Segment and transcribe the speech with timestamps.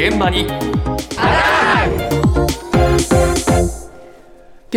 [0.00, 0.56] 現場に今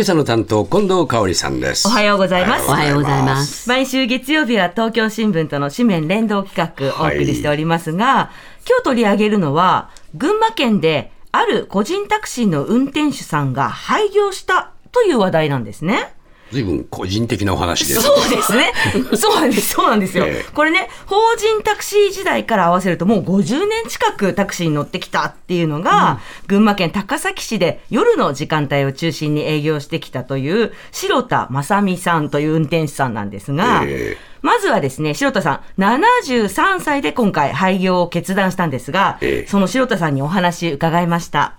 [0.02, 2.68] 朝の担当近藤香織さんですおはようございます。
[2.68, 8.32] おはようございます毎週月曜日は東京新聞との紙面連動企画をお送りしておりますが、
[8.68, 16.12] 今日取り上げるのは、群馬県である個人タクシーの運転手さんが廃業したという話題なんですね。
[16.54, 18.72] 随分個人的なお話ですそうですね。
[19.16, 19.74] そうなんです。
[19.74, 20.24] そうなんですよ。
[20.26, 41.54] ええこれね、法人タクシー時代から合わせるともう50年近くタクシーに乗ってきたっていうのが、群馬県高崎市で夜の時間帯を中心に営業してきたという白田正美さんという運転手さんなんですが、ええまずはですね、白田さん、73歳で今回廃業を決断したんですが、ええその白田さんにお話伺いました。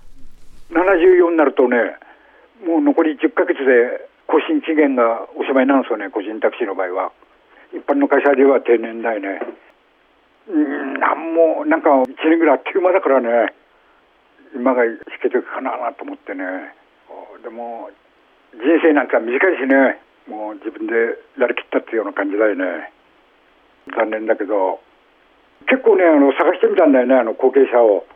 [0.70, 1.76] 74になるとね、
[2.64, 7.12] もう残り10ヶ月で更新期限がおしまいなんですよね、個人タクシーの場合は。
[7.72, 9.40] 一般の会社では定年代ね。
[10.48, 13.54] うん、なんも、なんか1年ぐらいあっという間だからね、
[14.54, 16.44] 今が引けていくかなと思ってね。
[17.42, 17.90] でも、
[18.54, 20.94] 人生なんか短いしね、もう自分で
[21.38, 22.90] やりきったっていうような感じだよね。
[23.94, 24.80] 残念だけど、
[25.68, 28.06] 結構ね、あの探してみたんだよね、あの後継者を。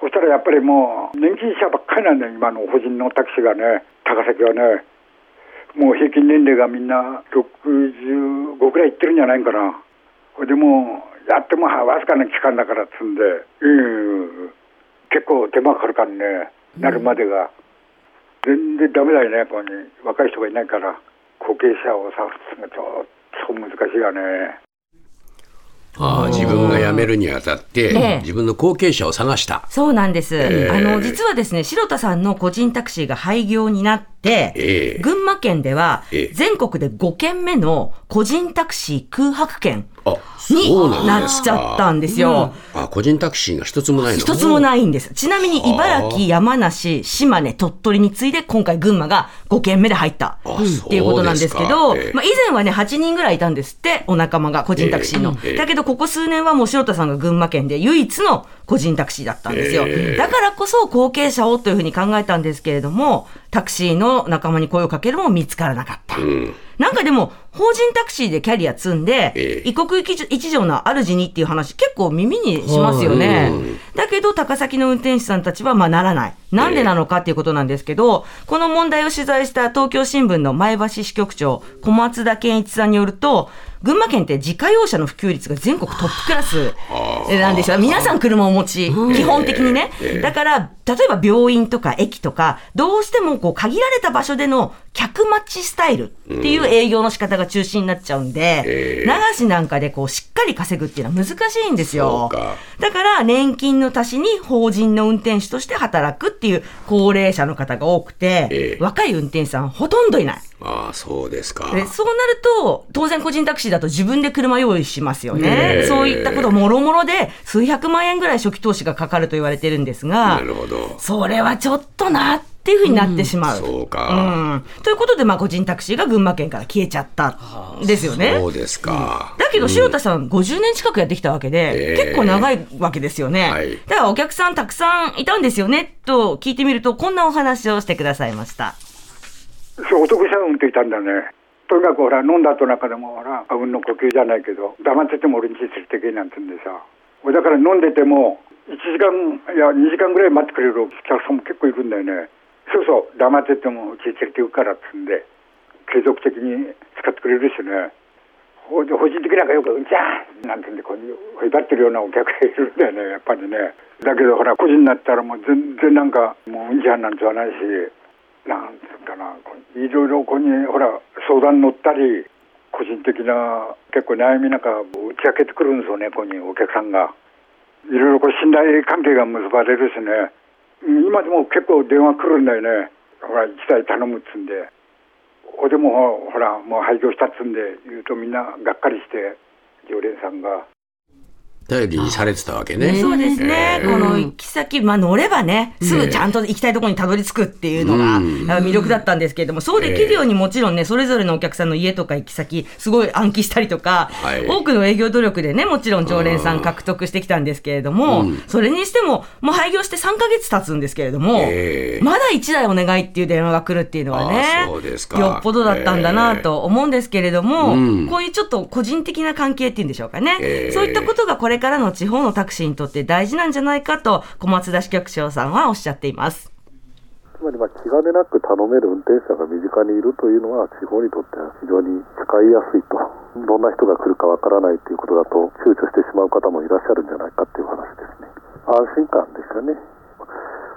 [0.00, 4.84] そしたらやっぱりもう年金者ばっかりなんだよ、今の法人のタクシーがね、高崎はね。
[5.76, 9.76] もう平均年齢がみんな65ぐらいいってるんじゃないかな。
[10.46, 13.22] でもう、やってもわずかな期間だからっつんで、
[13.60, 13.68] う
[14.48, 14.52] ん、
[15.10, 17.50] 結構手間かかるからね、なるまでが。
[18.44, 19.68] 全然ダメだよね、ここに。
[20.04, 20.96] 若い人がいないから、
[21.40, 23.06] 後継者を探すのがちょっ
[23.46, 24.66] と難しいよね。
[25.98, 30.36] ああ自分が辞めるにあたって、ええ自分の後継者を探したそうなんです。
[30.36, 34.98] ええあの、実はですね、白田さんの個人タクシーが廃業になって、ええ。
[35.00, 36.34] 群馬県ではええ。
[36.34, 40.16] 全国で5件目の個人タクシー空白券あ
[40.50, 40.70] に
[41.06, 42.52] なっちゃったんですよ。
[42.74, 44.20] あ個人タクシーが一つもないの？
[44.20, 45.12] 一つもないんです。
[45.14, 50.38] ちなみに茨城、山梨、島根、鳥取に次いで今回群馬が5件目で入った。
[50.44, 52.12] あっていうことなんですけど、ええ。
[52.12, 55.36] まあ以前はね、8人ぐらいいたんですって、お仲間が個人タクシーの。
[55.42, 55.56] ええ。
[55.56, 59.84] だけどここ数年はもう白田さんが群馬県で唯一の個人タクシーだったんですよ。
[59.88, 60.16] ええ。
[60.16, 66.18] だからこそ後継者をというふうに考えたんですけれども、タクシーの仲間に声をかけるも見つからなかった。
[66.18, 73.50] うんなんかでも、法人タクシーでキャリア積んで、ええ異国一条の主にっていう話結構耳にしますよね。
[73.94, 76.34] だけど、高崎の運転手さんたちはまあならない。
[76.52, 83.50] なんでなのかっていうことなんですけど、この問題を取材した東京新聞の前橋支局長、小松田健一さんによると、
[83.82, 86.74] 群馬県って自家用車の普及率が全国トップクラス
[87.30, 87.78] なんですよ。
[87.78, 89.90] 皆さん車をお持ち、基本的にね。
[90.22, 102.30] だから、例えば病院とか駅とか、どうしてもこう限られた場所での客待ちスタイルっていう営業の仕方が中心になっちゃうんで、流しなんかでこうしっかり稼ぐっていうのは難しいんですよ。
[102.32, 102.56] か。
[102.80, 108.82] だから年金の足しに法人の運転手として働くっていう高齢者の方が多くて、ええ。
[108.82, 110.38] 若い運転手さんほとんどいない。
[110.62, 111.74] ああそうですか。
[111.74, 115.84] でそうなると、当然個人タクシーだと自分で車用意しますよね。
[115.86, 120.96] そういったこともろもろで数百万円ぐらい初期投資がかかると言われてるんですがな、るほど。
[120.98, 123.58] それはちょっとなっていうふうになってしまう。
[123.58, 127.38] そうか、うんということで、まあ、個人タクシーが群馬県から消えちゃった
[127.82, 128.36] んですよね。
[128.40, 133.50] そうですか、だけど、白田さん、50年近くやってきたわけで、ええ結構長いわけですよね。
[133.50, 138.74] はいだから、お客さんたくさんいたんですよね、と聞いてみると、こんなお話をしてくださいました。
[139.76, 141.30] そう、男者が運転いたんだね。
[141.68, 146.70] とにかくほら、飲んだ後なんかでもほら、あうんの呼吸じゃないけど、黙ってても俺に連れてけなんて言うんでさ。
[147.24, 148.40] 俺だから飲んでても、
[148.70, 149.10] 1時間、
[149.54, 152.28] いや、2時間ぐらい待ってくれるお客さんも結構いるんだよね。
[152.72, 155.24] そうそう、黙っててもうち連れて行くからっつんで、
[155.92, 157.92] 継続的に使ってくれるしね。
[158.66, 163.74] ほ個人的なんかよく、じゃあなんて言うんで、こういう、ほいばってるようなお客がいるんだよね、やっぱりね。
[164.02, 167.54] だけどほら、個人になったらもう全然なんか、もううんじゃんなんて言わないし、
[168.46, 169.34] なんつうかな、
[169.74, 170.90] いろいろここにほら
[171.28, 172.26] 相談乗ったり、
[172.72, 174.84] 個人的な結構悩みなんか打
[175.14, 177.14] ち明けてくるんですよね、ここにお客さんが。
[177.88, 180.32] いろいろこう信頼関係が結ばれるしね、
[180.82, 182.90] 今でも結構電話来るんだよね、
[183.22, 184.68] ほら、一台頼むっつんで。
[185.56, 189.36] ほでもほら、もう廃業したっつんで言うとみんながっかりして、
[189.88, 190.66] 常連さんが。
[191.68, 193.00] 頼りにされてたわけね。
[193.00, 198.20] そうですね、この行き先、まあ、乗ればね、すぐちゃんと行きたいところにたどり着くっていうのが
[198.60, 204.46] 魅力だったんですけれども、そうできるようにもちろんね、それぞれのお客さんの家とか行き先、すごい暗記したりとか、はい。
[204.46, 212.04] 多くの営業努力でね、もちろん常連さん獲得してきたんですけれども、それにしても、もう廃業して3ヶ月経つんですけれども、ええ。
[212.04, 214.66] まだ1台お願いっていう電話が来るっていうのはね
[215.18, 218.06] よっぽどだったんだなと思うんですけれども、うん。
[218.08, 220.72] こういうちょっと個人的な関係っていうんでしょうかね、ええ。
[220.72, 226.52] そういったことがこれからの地方のタクシーにとって大事なんじゃないかと、小松田支局長さんはおっしゃっています。
[227.36, 232.96] つまりまあ気兼ねなく頼める運転手さんが身近にいるというのは地方にとっては非常に使いやすいと。
[233.44, 238.28] どんな人が来るかわからないということだと躊躇してしまう方もいらっしゃるんじゃないかっていう話ですね。
[238.64, 239.76] 安心感ですよね。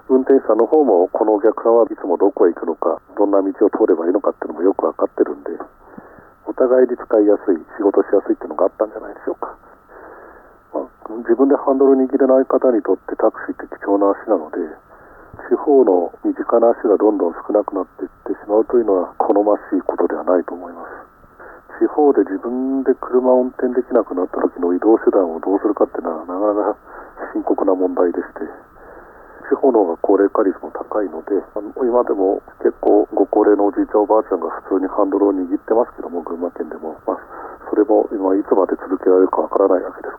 [0.10, 5.52] 運転手さんの方もこのお客さんはいつもどこへ行くのかどんな道を通ればいいのかっていうのもよくわかってるんで
[6.50, 9.56] お互いに使いやすい仕事しやすいっていうのがあったんじゃないでしょうか、
[11.09, 14.61] 自分でハンドル握れない方にとってタクシーって貴重な足なので
[15.50, 26.77] 地方の身近な足がどんどん少なくなっていってしまうというのは好ましいことではないと思います地方で自分で車を運転できなくなった時の移動手段をどうするかっていうのはなかなか
[27.33, 28.45] 深刻な問題でして
[29.50, 37.19] 地方の方が高齢化率も高いのであの今でも結構ご高齢のおじいちゃんおばあちゃんが普通にハンドルを握ってますけども群馬県でも、まあ、
[37.65, 40.19] それも今いつまで続けられるかわからないわけです。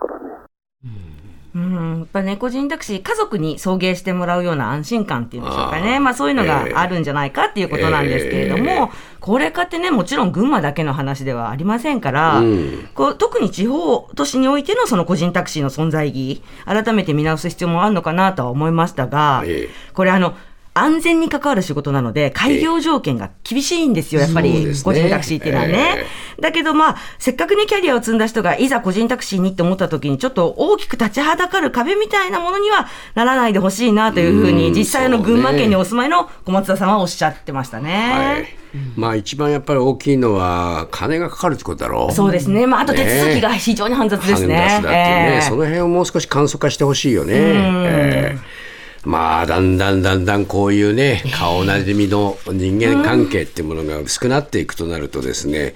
[1.54, 5.98] うん、やっぱ猫人タクシー、家族に送迎してもらうような安心感っていうんでしょうかね。
[5.98, 8.88] まあそういうのがあるんじゃないかっていうことなんですけれども、ええ
[9.20, 12.88] 高齢化ってね、もちろん群馬だけの話ではありませんから、うん。
[12.94, 19.92] こう特に地方都市においてのその個人タクシーの存在意義、改めて見直す必要もあるのかなとは思いましたが、ええ。
[19.92, 20.34] これあの、
[20.72, 26.04] 安全に関わる仕事なので、開業条件が厳しいんですよ、やっぱり、個人タクシーっていうのはね。
[26.40, 38.12] だけどまあ、せっかくね、キャリアを積んだ人が、いざ個人タクシーにって思った時に、ちょっと大きく立ちはだかる壁みたいなものにはならないでほしいなというふううんに、実際あの群馬県にお住まいの小松田さんはおっしゃってましたね。
[38.12, 38.60] はい。
[38.96, 42.14] まあ一番やっぱり大きいのは金がかかるってことだろう。
[42.14, 42.68] そうですね。
[42.68, 44.56] まあ、あと手続きが非常に煩雑ですね。
[44.56, 47.32] ハンダスだっていうね、ええその辺をもう少し簡素化してほしいよね。
[47.34, 48.38] ええ
[49.04, 55.74] まあだんだんだんだんこういうね顔なじみの人間関係っていうものが薄くなっていくとなるとですね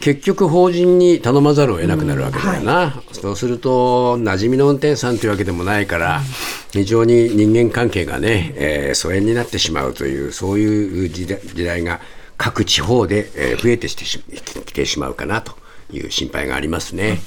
[0.00, 6.20] 結局法人に頼まざるを得なくなるわけだよな、そうすると馴染みの運転手さんというわけでもないから
[6.72, 12.00] 非常に人間関係がね、えー疎遠になってしまうというそういう時代時代が
[12.36, 15.52] 各地方で、えー増えてきてしまうかなと
[15.90, 17.20] いう心配がありますね。